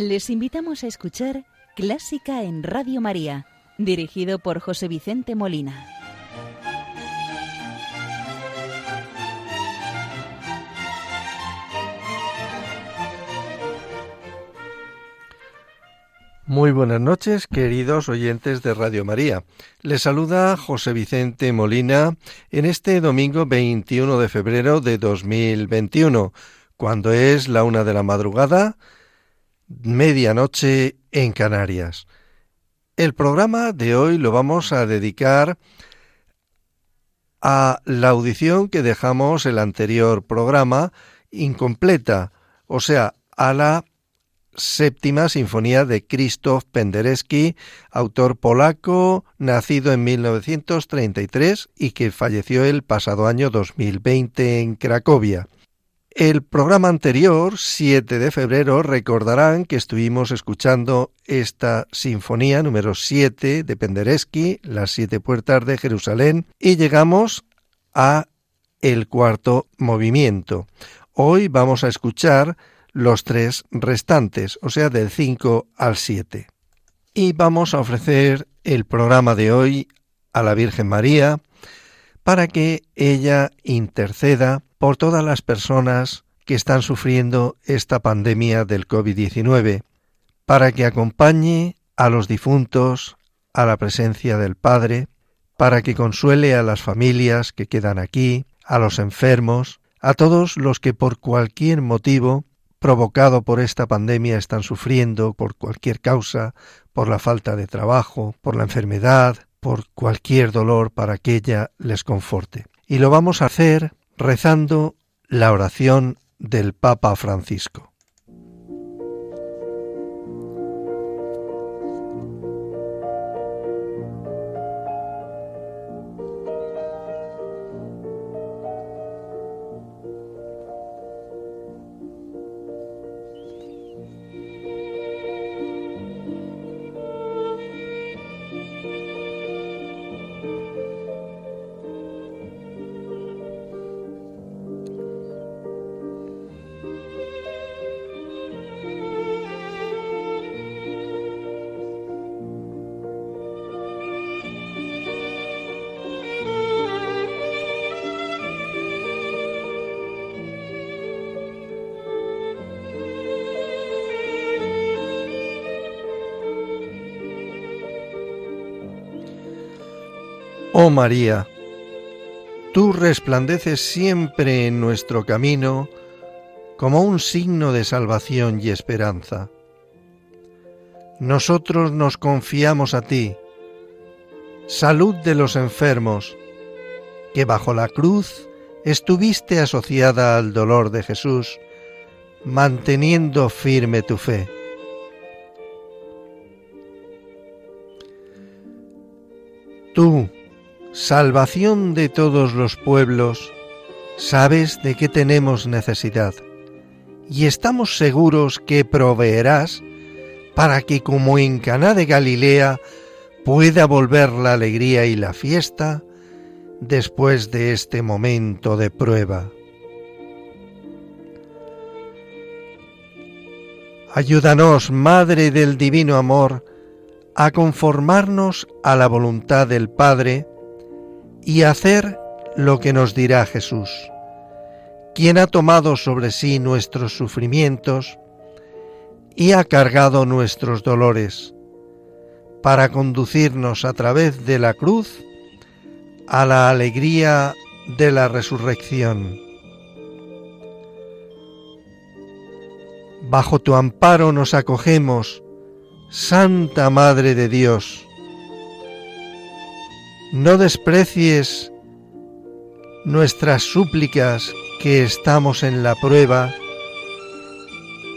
[0.00, 1.44] Les invitamos a escuchar
[1.76, 3.46] Clásica en Radio María,
[3.76, 5.86] dirigido por José Vicente Molina.
[16.46, 19.44] Muy buenas noches, queridos oyentes de Radio María.
[19.82, 22.16] Les saluda José Vicente Molina
[22.50, 26.32] en este domingo 21 de febrero de 2021,
[26.78, 28.78] cuando es la una de la madrugada,
[29.70, 32.06] medianoche en Canarias.
[32.96, 35.56] El programa de hoy lo vamos a dedicar
[37.40, 40.92] a la audición que dejamos el anterior programa
[41.30, 42.32] incompleta,
[42.66, 43.84] o sea, a la
[44.54, 47.56] séptima sinfonía de Krzysztof Penderecki,
[47.90, 55.48] autor polaco, nacido en 1933 y que falleció el pasado año 2020 en Cracovia.
[56.20, 63.76] El programa anterior, 7 de febrero, recordarán que estuvimos escuchando esta sinfonía número 7 de
[63.78, 67.46] Penderecki, Las siete puertas de Jerusalén, y llegamos
[67.94, 68.26] a
[68.82, 70.66] el cuarto movimiento.
[71.14, 72.58] Hoy vamos a escuchar
[72.92, 76.48] los tres restantes, o sea, del 5 al 7.
[77.14, 79.88] Y vamos a ofrecer el programa de hoy
[80.34, 81.40] a la Virgen María
[82.22, 89.82] para que ella interceda por todas las personas que están sufriendo esta pandemia del COVID-19,
[90.46, 93.18] para que acompañe a los difuntos
[93.52, 95.08] a la presencia del Padre,
[95.58, 100.80] para que consuele a las familias que quedan aquí, a los enfermos, a todos los
[100.80, 102.46] que por cualquier motivo
[102.78, 106.54] provocado por esta pandemia están sufriendo por cualquier causa,
[106.94, 112.02] por la falta de trabajo, por la enfermedad, por cualquier dolor para que ella les
[112.02, 112.64] conforte.
[112.86, 114.96] Y lo vamos a hacer rezando
[115.28, 117.89] la oración del Papa Francisco.
[170.82, 171.46] Oh María,
[172.72, 175.90] tú resplandeces siempre en nuestro camino
[176.78, 179.50] como un signo de salvación y esperanza.
[181.18, 183.36] Nosotros nos confiamos a ti,
[184.68, 186.34] salud de los enfermos,
[187.34, 188.48] que bajo la cruz
[188.82, 191.60] estuviste asociada al dolor de Jesús,
[192.42, 194.48] manteniendo firme tu fe.
[199.94, 200.30] Tú,
[200.92, 203.52] Salvación de todos los pueblos,
[204.16, 206.34] sabes de qué tenemos necesidad
[207.30, 209.84] y estamos seguros que proveerás
[210.56, 212.80] para que como en Caná de Galilea
[213.44, 216.02] pueda volver la alegría y la fiesta
[216.80, 219.48] después de este momento de prueba.
[224.12, 226.64] Ayúdanos, Madre del Divino Amor,
[227.36, 230.48] a conformarnos a la voluntad del Padre,
[231.50, 232.16] y hacer
[232.54, 233.90] lo que nos dirá Jesús,
[235.16, 238.20] quien ha tomado sobre sí nuestros sufrimientos
[239.34, 241.52] y ha cargado nuestros dolores,
[242.62, 245.24] para conducirnos a través de la cruz
[246.28, 247.54] a la alegría
[247.98, 249.36] de la resurrección.
[253.22, 255.42] Bajo tu amparo nos acogemos,
[256.10, 258.06] Santa Madre de Dios,
[260.32, 261.72] no desprecies
[263.04, 266.54] nuestras súplicas que estamos en la prueba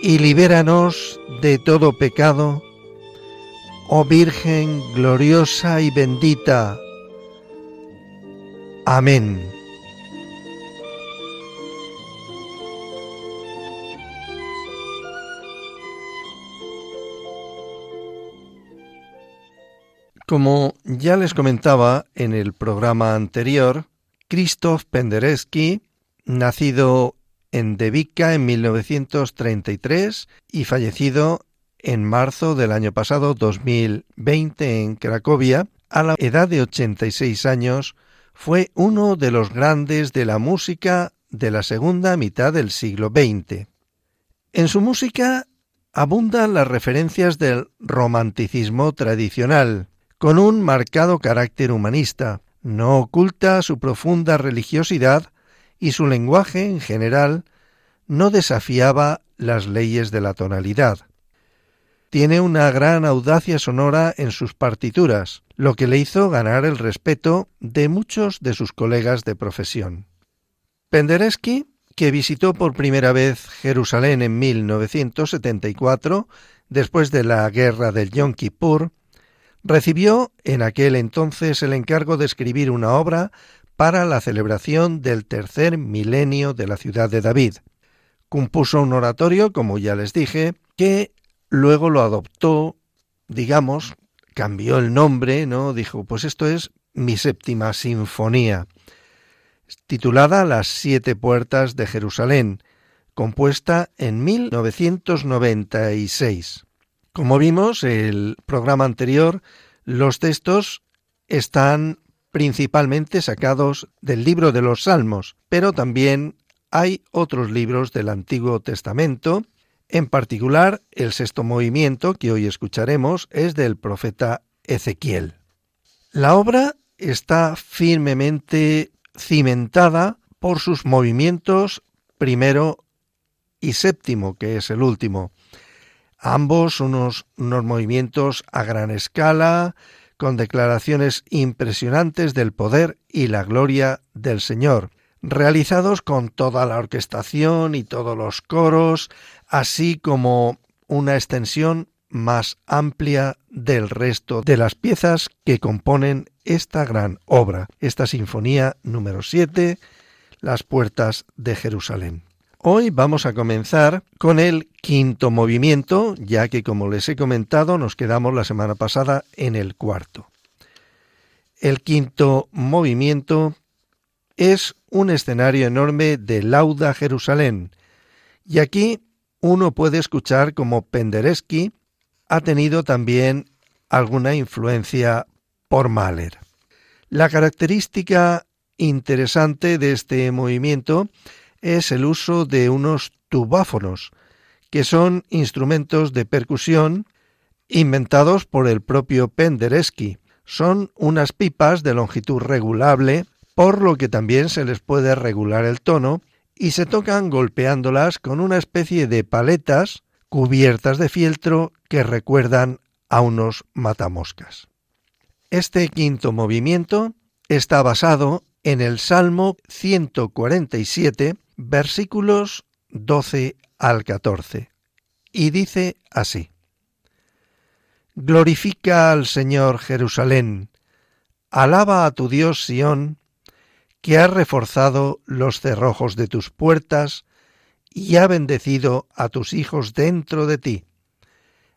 [0.01, 2.62] y libéranos de todo pecado,
[3.89, 6.77] oh Virgen gloriosa y bendita.
[8.86, 9.62] Amén.
[20.25, 23.86] Como ya les comentaba en el programa anterior,
[24.28, 25.81] Krzysztof Penderecki,
[26.25, 27.16] nacido
[27.52, 31.46] en Devica en 1933 y fallecido
[31.80, 37.96] en marzo del año pasado, 2020, en Cracovia, a la edad de 86 años,
[38.34, 43.68] fue uno de los grandes de la música de la segunda mitad del siglo XX.
[44.54, 45.46] En su música
[45.92, 49.90] abundan las referencias del romanticismo tradicional,
[50.24, 52.40] con un marcado carácter humanista.
[52.62, 55.34] No oculta su profunda religiosidad
[55.80, 57.44] y su lenguaje en general
[58.08, 61.00] no desafiaba las leyes de la tonalidad.
[62.10, 67.50] Tiene una gran audacia sonora en sus partituras, lo que le hizo ganar el respeto
[67.60, 70.06] de muchos de sus colegas de profesión.
[70.90, 71.66] Penderecki,
[71.98, 76.30] que visitó por primera vez Jerusalén en 1974,
[76.70, 78.94] después de la guerra del Yom Kippur,
[79.63, 83.31] recibió en aquel entonces el encargo de escribir una obra
[83.75, 87.56] para la celebración del tercer milenio de la ciudad de David.
[88.30, 91.13] Compuso un oratorio, como ya les dije, que
[91.50, 92.77] luego lo adoptó,
[93.27, 93.94] digamos,
[94.33, 95.74] cambió el nombre, ¿no?
[95.74, 98.68] Dijo, pues esto es mi séptima sinfonía,
[99.88, 102.62] titulada Las siete puertas de Jerusalén,
[103.13, 106.65] compuesta en 1996.
[107.13, 109.44] Como vimos el programa anterior,
[109.83, 110.81] los textos
[111.27, 112.00] están
[112.31, 116.36] principalmente sacados del libro de los Salmos, pero también
[116.71, 119.44] hay otros libros del Antiguo Testamento,
[119.89, 125.36] en particular el sexto movimiento que hoy escucharemos es del profeta Ezequiel.
[126.12, 131.83] La obra está firmemente cimentada por sus movimientos
[132.18, 132.83] primero
[133.62, 135.31] y séptimo, que es el último.
[136.25, 139.75] Ambos unos, unos movimientos a gran escala,
[140.16, 144.92] con declaraciones impresionantes del poder y la gloria del Señor,
[145.22, 149.10] realizados con toda la orquestación y todos los coros,
[149.50, 157.20] así como una extensión más amplia del resto de las piezas que componen esta gran
[157.25, 159.78] obra, esta sinfonía número 7,
[160.40, 162.24] Las puertas de Jerusalén.
[162.65, 167.98] Hoy vamos a comenzar con el quinto movimiento, ya que como les he comentado nos
[167.98, 170.30] quedamos la semana pasada en el cuarto.
[171.60, 173.54] El quinto movimiento
[174.38, 177.71] es un escenario enorme de Lauda Jerusalén,
[178.45, 179.01] y aquí
[179.42, 181.74] uno puede escuchar como Penderecki
[182.30, 183.44] ha tenido también
[183.89, 185.27] alguna influencia
[185.68, 186.39] por Mahler.
[187.10, 188.45] La característica
[188.77, 194.12] interesante de este movimiento es el uso de unos tubáfonos,
[194.69, 197.06] que son instrumentos de percusión
[197.68, 200.18] inventados por el propio Penderecki.
[200.45, 203.25] Son unas pipas de longitud regulable,
[203.56, 206.21] por lo que también se les puede regular el tono,
[206.56, 212.80] y se tocan golpeándolas con una especie de paletas cubiertas de fieltro que recuerdan
[213.10, 214.68] a unos matamoscas.
[215.50, 217.13] Este quinto movimiento
[217.48, 221.36] está basado en el Salmo 147,
[221.70, 224.70] versículos 12 al 14,
[225.32, 226.51] y dice así.
[228.15, 230.70] Glorifica al Señor Jerusalén,
[231.50, 233.17] alaba a tu Dios Sión,
[234.01, 237.25] que ha reforzado los cerrojos de tus puertas
[237.89, 240.86] y ha bendecido a tus hijos dentro de ti.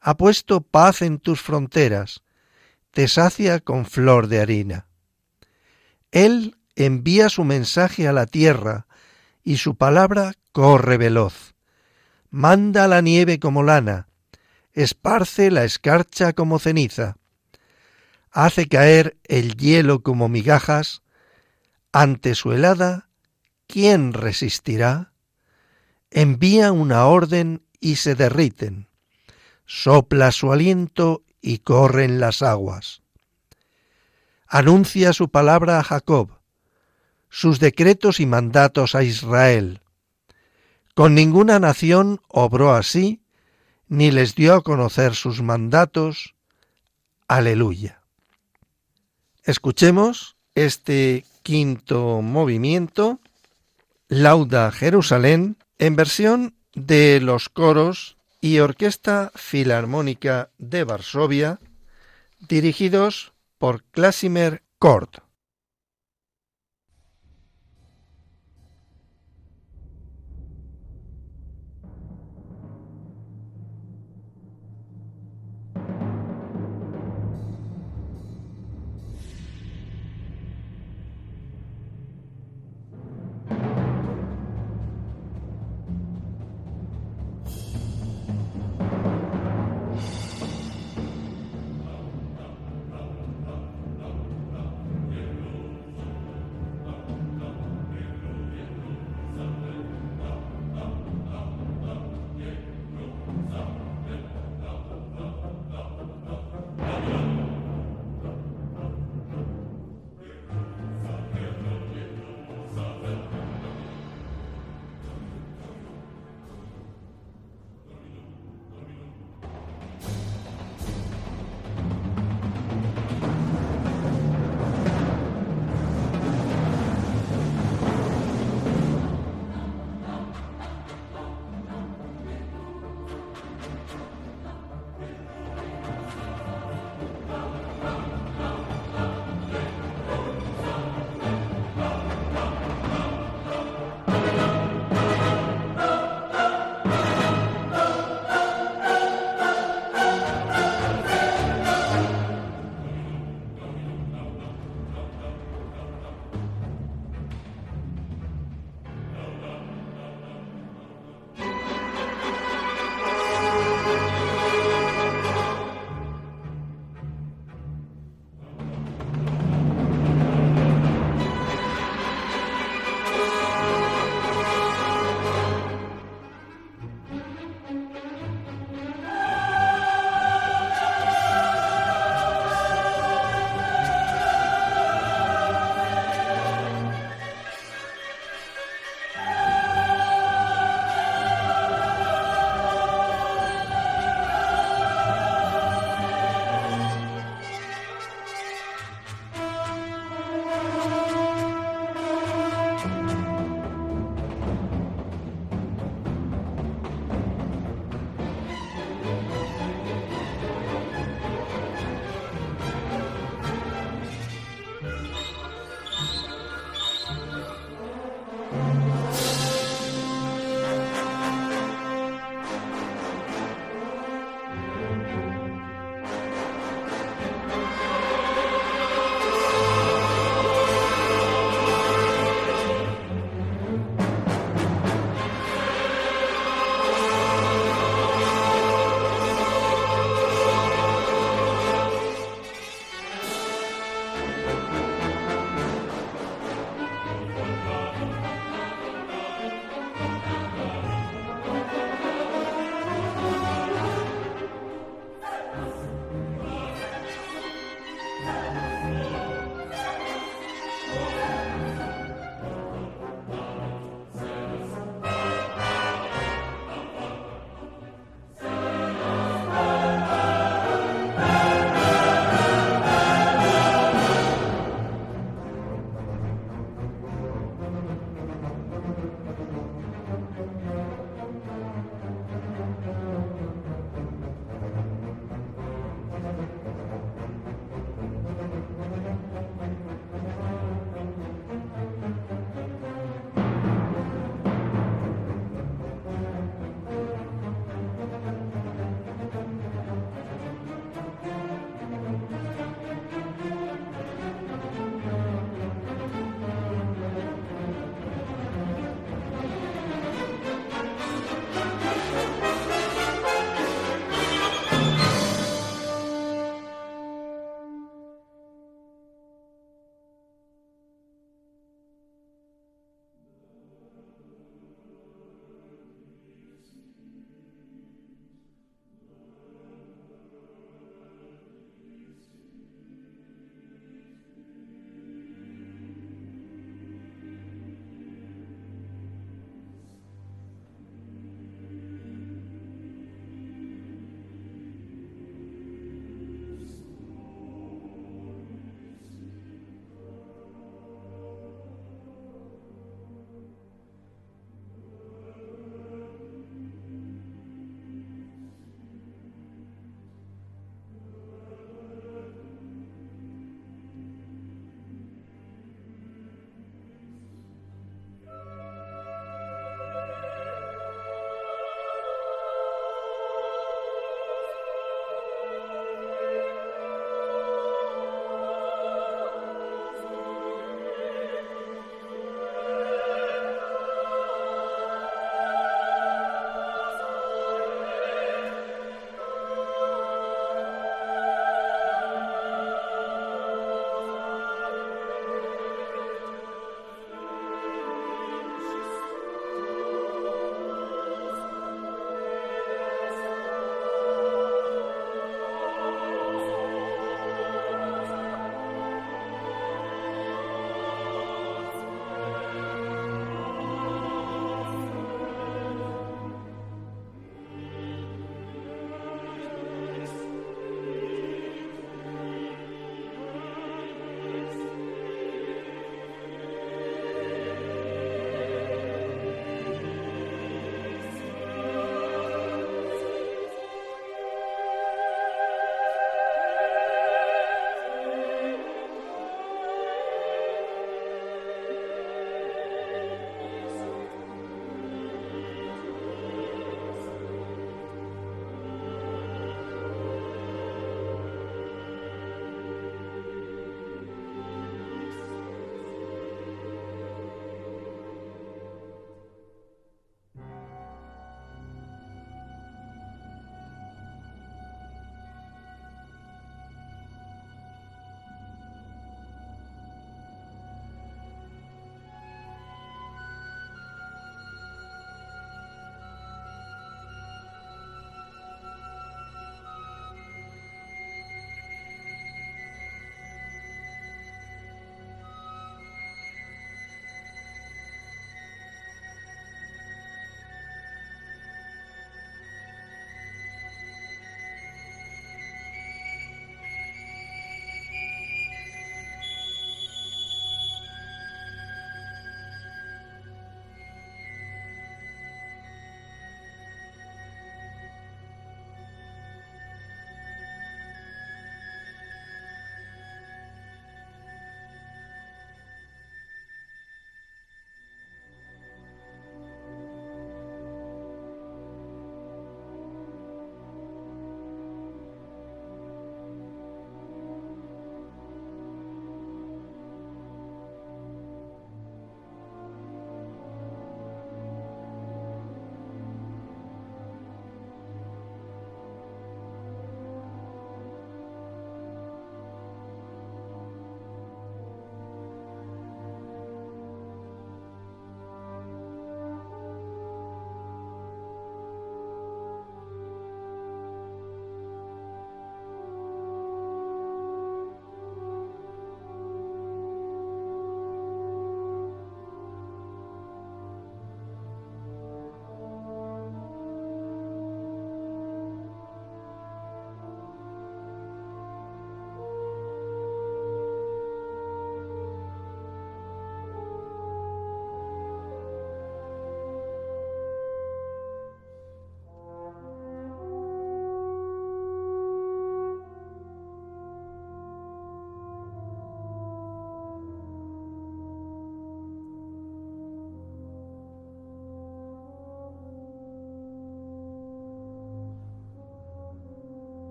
[0.00, 2.22] Ha puesto paz en tus fronteras,
[2.92, 4.86] te sacia con flor de harina.
[6.10, 8.86] Él envía su mensaje a la tierra,
[9.42, 11.54] y su palabra corre veloz.
[12.30, 14.08] Manda la nieve como lana,
[14.72, 17.16] esparce la escarcha como ceniza,
[18.30, 21.02] hace caer el hielo como migajas,
[21.92, 23.08] ante su helada,
[23.66, 25.12] ¿quién resistirá?
[26.10, 28.88] Envía una orden y se derriten,
[29.66, 33.02] sopla su aliento y corren las aguas.
[34.46, 36.41] Anuncia su palabra a Jacob,
[37.32, 39.80] sus decretos y mandatos a Israel.
[40.94, 43.22] Con ninguna nación obró así,
[43.88, 46.34] ni les dio a conocer sus mandatos.
[47.28, 48.02] Aleluya.
[49.44, 53.18] Escuchemos este quinto movimiento,
[54.08, 61.60] Lauda Jerusalén, en versión de los coros y Orquesta Filarmónica de Varsovia,
[62.46, 65.31] dirigidos por Klasimer Kort.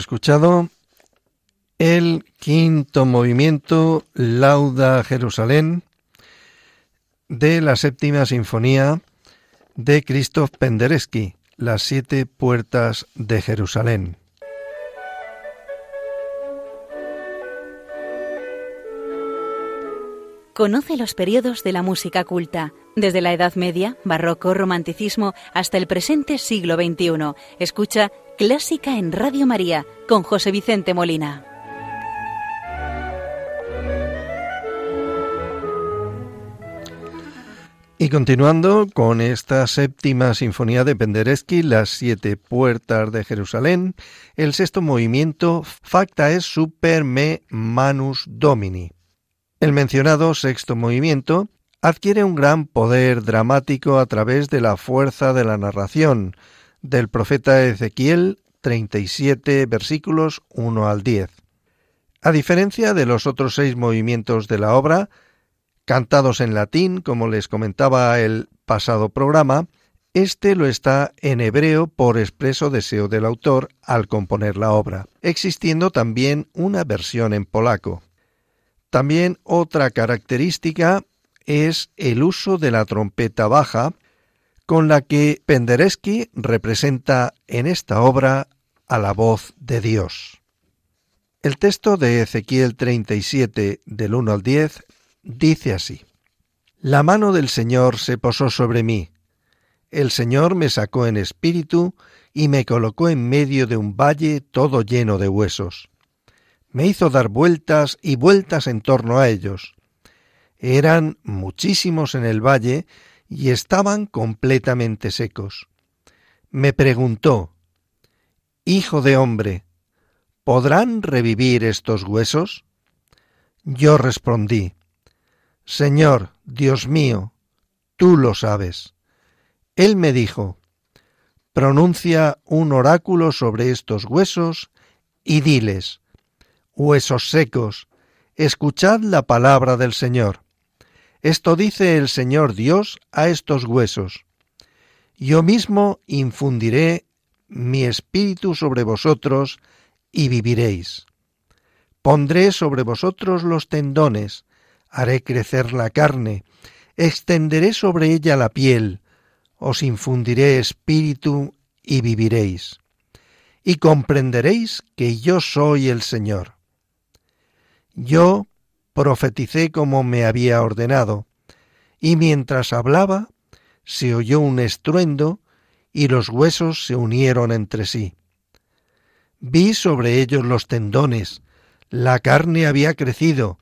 [0.00, 0.68] Escuchado
[1.78, 5.82] el quinto movimiento Lauda Jerusalén
[7.28, 9.00] de la séptima sinfonía
[9.76, 14.16] de Krzysztof Penderecki, Las siete puertas de Jerusalén.
[20.54, 25.86] Conoce los periodos de la música culta, desde la Edad Media, Barroco, Romanticismo, hasta el
[25.86, 27.34] presente siglo XXI.
[27.58, 31.44] Escucha Clásica en Radio María con José Vicente Molina.
[37.98, 43.94] Y continuando con esta séptima sinfonía de Penderecki, Las siete puertas de Jerusalén,
[44.36, 48.90] el sexto movimiento Facta es super me manus domini.
[49.60, 51.50] El mencionado sexto movimiento
[51.82, 56.34] adquiere un gran poder dramático a través de la fuerza de la narración
[56.82, 61.30] del profeta Ezequiel 37 versículos 1 al 10.
[62.22, 65.08] A diferencia de los otros seis movimientos de la obra,
[65.84, 69.66] cantados en latín, como les comentaba el pasado programa,
[70.12, 75.90] este lo está en hebreo por expreso deseo del autor al componer la obra, existiendo
[75.90, 78.02] también una versión en polaco.
[78.90, 81.02] También otra característica
[81.46, 83.92] es el uso de la trompeta baja,
[84.70, 88.46] con la que Penderecki representa en esta obra
[88.86, 90.42] a la voz de Dios.
[91.42, 94.84] El texto de Ezequiel 37 del 1 al 10
[95.24, 96.02] dice así.
[96.78, 99.10] La mano del Señor se posó sobre mí.
[99.90, 101.96] El Señor me sacó en espíritu
[102.32, 105.90] y me colocó en medio de un valle todo lleno de huesos
[106.70, 109.74] me hizo dar vueltas y vueltas en torno a ellos.
[110.58, 112.86] Eran muchísimos en el valle
[113.30, 115.68] y estaban completamente secos.
[116.50, 117.54] Me preguntó,
[118.64, 119.64] Hijo de hombre,
[120.44, 122.64] ¿podrán revivir estos huesos?
[123.62, 124.74] Yo respondí,
[125.64, 127.32] Señor, Dios mío,
[127.96, 128.94] tú lo sabes.
[129.76, 130.58] Él me dijo,
[131.52, 134.70] pronuncia un oráculo sobre estos huesos
[135.22, 136.00] y diles,
[136.74, 137.88] huesos secos,
[138.34, 140.42] escuchad la palabra del Señor.
[141.22, 144.24] Esto dice el Señor Dios a estos huesos.
[145.16, 147.04] Yo mismo infundiré
[147.48, 149.58] mi espíritu sobre vosotros
[150.10, 151.04] y viviréis.
[152.00, 154.46] Pondré sobre vosotros los tendones,
[154.88, 156.44] haré crecer la carne,
[156.96, 159.00] extenderé sobre ella la piel,
[159.56, 162.78] os infundiré espíritu y viviréis.
[163.62, 166.54] Y comprenderéis que yo soy el Señor.
[167.94, 168.46] Yo
[168.92, 171.26] profeticé como me había ordenado,
[171.98, 173.28] y mientras hablaba
[173.84, 175.40] se oyó un estruendo
[175.92, 178.14] y los huesos se unieron entre sí.
[179.40, 181.42] Vi sobre ellos los tendones,
[181.88, 183.58] la carne había crecido,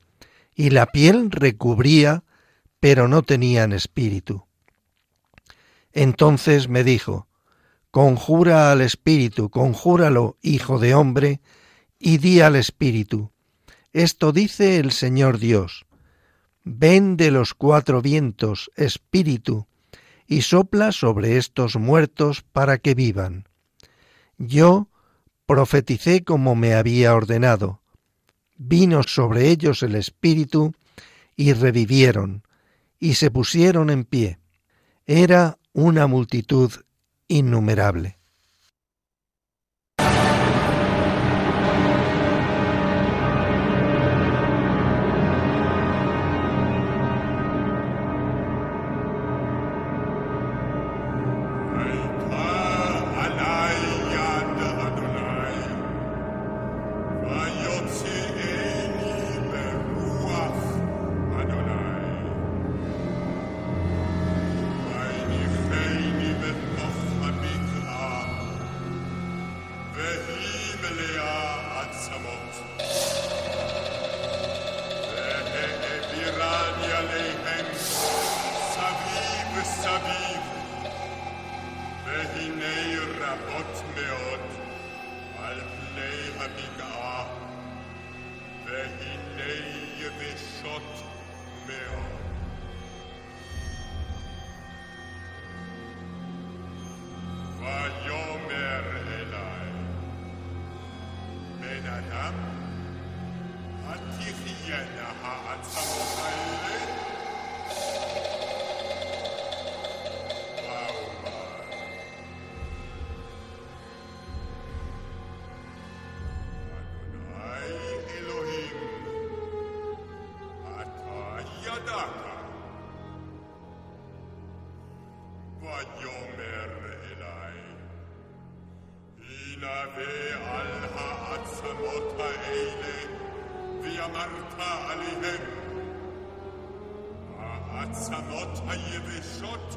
[0.55, 2.23] y la piel recubría,
[2.79, 4.45] pero no tenían espíritu.
[5.93, 7.27] Entonces me dijo,
[7.91, 11.41] Conjura al espíritu, conjúralo, hijo de hombre,
[11.97, 13.31] y di al espíritu,
[13.93, 15.85] esto dice el Señor Dios.
[16.63, 19.67] Ven de los cuatro vientos, espíritu,
[20.27, 23.47] y sopla sobre estos muertos para que vivan.
[24.37, 24.89] Yo
[25.47, 27.81] profeticé como me había ordenado.
[28.55, 30.73] Vino sobre ellos el espíritu,
[31.35, 32.43] y revivieron,
[32.99, 34.39] y se pusieron en pie.
[35.05, 36.71] Era una multitud
[37.27, 38.18] innumerable.
[137.88, 139.76] העצמות היבשות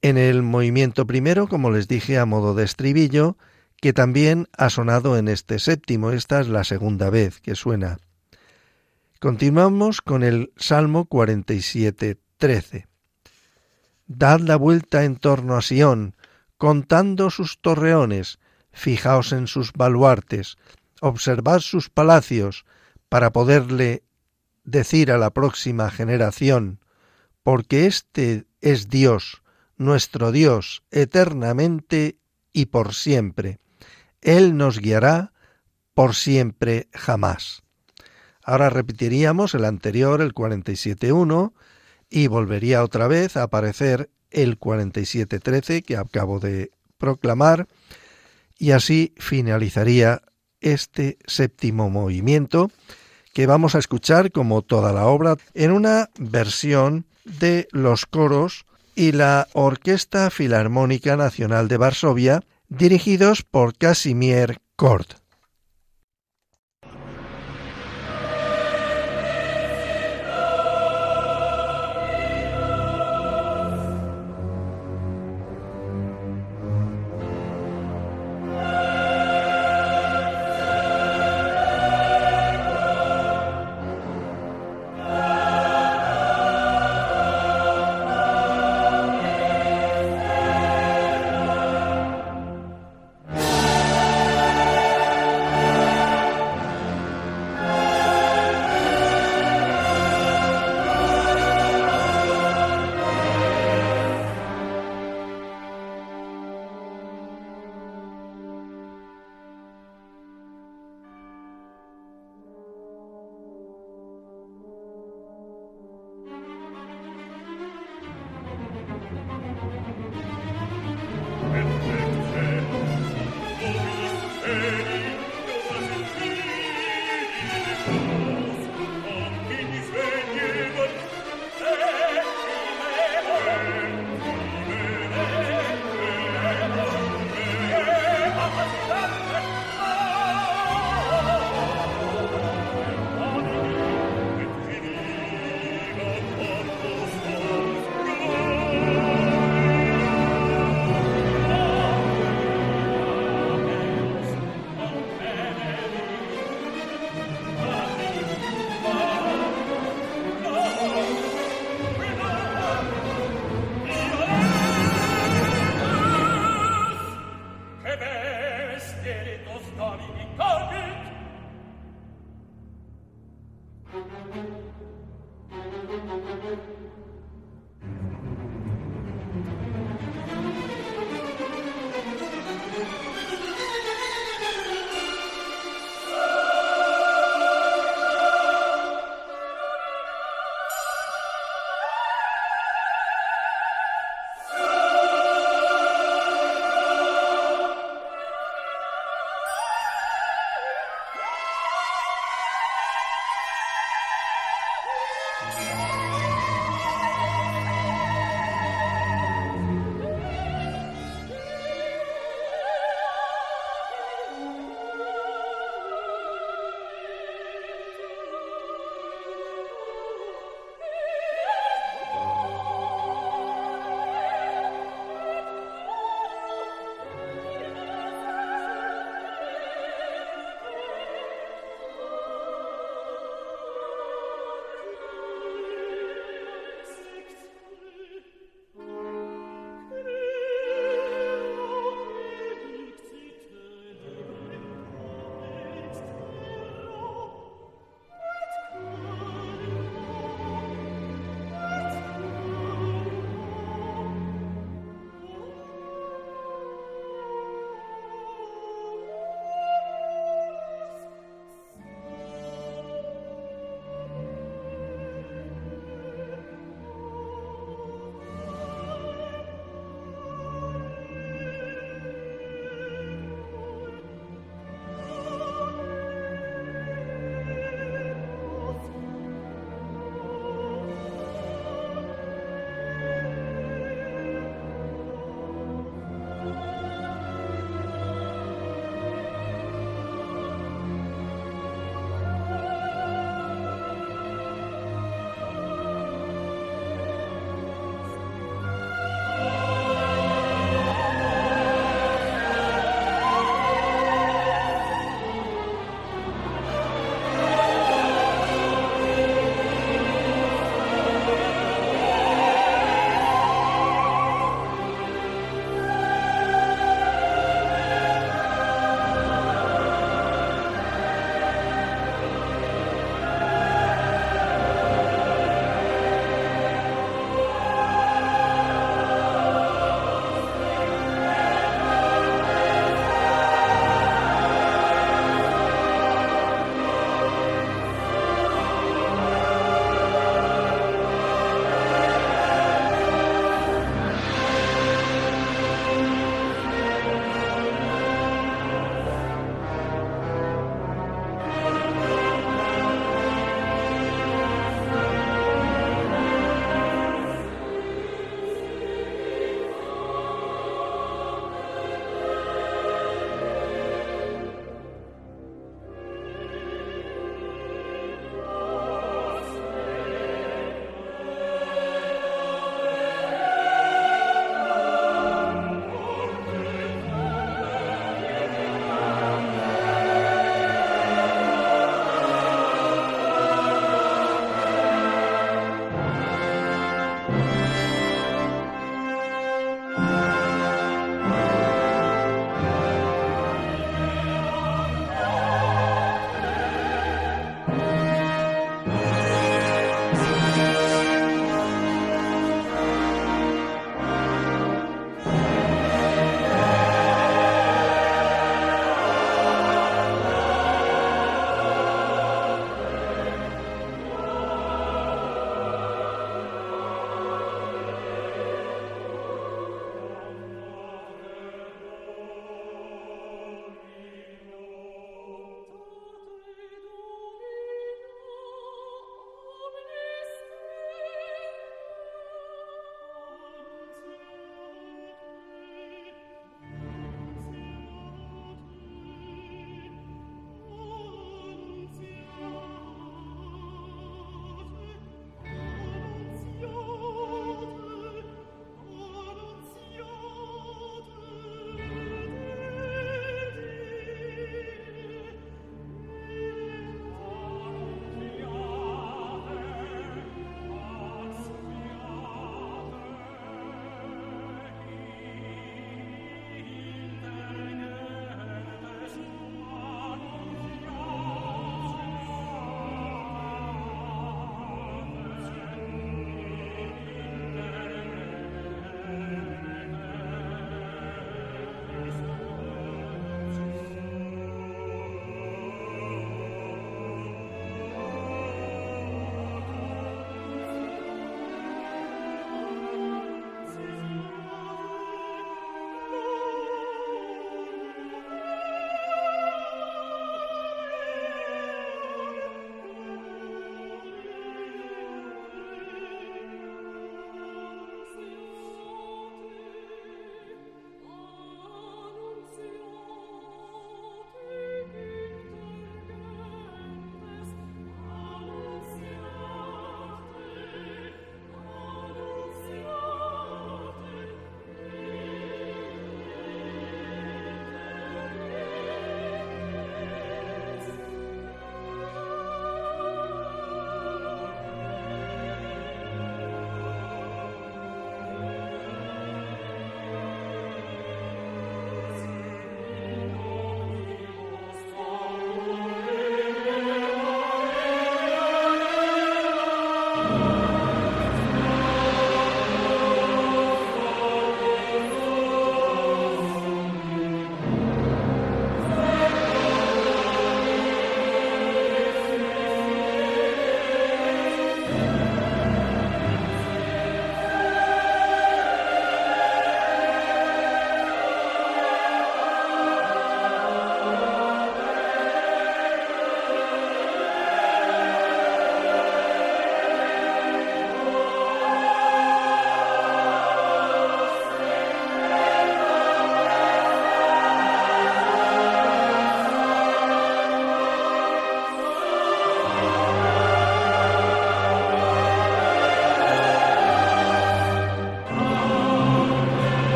[0.00, 3.36] En el movimiento primero, como les dije a modo de estribillo,
[3.84, 7.98] que también ha sonado en este séptimo, esta es la segunda vez que suena.
[9.20, 12.88] Continuamos con el Salmo 47, 13.
[14.06, 16.16] Dad la vuelta en torno a Sión,
[16.56, 18.38] contando sus torreones,
[18.72, 20.56] fijaos en sus baluartes,
[21.02, 22.64] observad sus palacios,
[23.10, 24.02] para poderle
[24.64, 26.80] decir a la próxima generación,
[27.42, 29.42] porque este es Dios,
[29.76, 32.16] nuestro Dios, eternamente
[32.54, 33.58] y por siempre.
[34.24, 35.32] Él nos guiará
[35.92, 37.62] por siempre jamás.
[38.42, 41.52] Ahora repetiríamos el anterior, el 47.1,
[42.10, 47.68] y volvería otra vez a aparecer el 47.13 que acabo de proclamar,
[48.58, 50.22] y así finalizaría
[50.60, 52.70] este séptimo movimiento
[53.34, 58.64] que vamos a escuchar como toda la obra en una versión de los coros
[58.94, 65.23] y la Orquesta Filarmónica Nacional de Varsovia, dirigidos por Casimir Kort.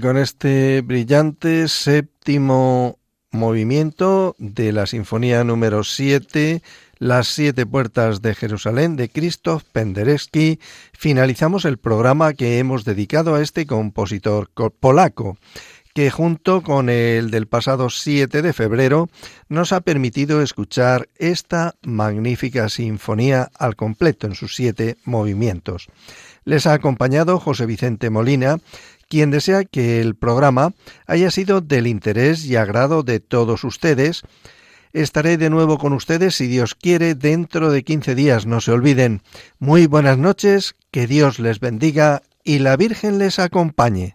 [0.00, 2.98] Con este brillante séptimo
[3.32, 6.62] movimiento de la Sinfonía número 7,
[6.98, 10.58] Las siete puertas de Jerusalén de Krzysztof Penderecki,
[10.92, 15.36] finalizamos el programa que hemos dedicado a este compositor polaco
[15.94, 19.08] que junto con el del pasado 7 de febrero
[19.48, 25.88] nos ha permitido escuchar esta magnífica sinfonía al completo en sus siete movimientos.
[26.44, 28.58] Les ha acompañado José Vicente Molina,
[29.10, 30.72] quien desea que el programa
[31.06, 34.22] haya sido del interés y agrado de todos ustedes.
[34.92, 38.46] Estaré de nuevo con ustedes, si Dios quiere, dentro de 15 días.
[38.46, 39.20] No se olviden.
[39.58, 44.14] Muy buenas noches, que Dios les bendiga y la Virgen les acompañe.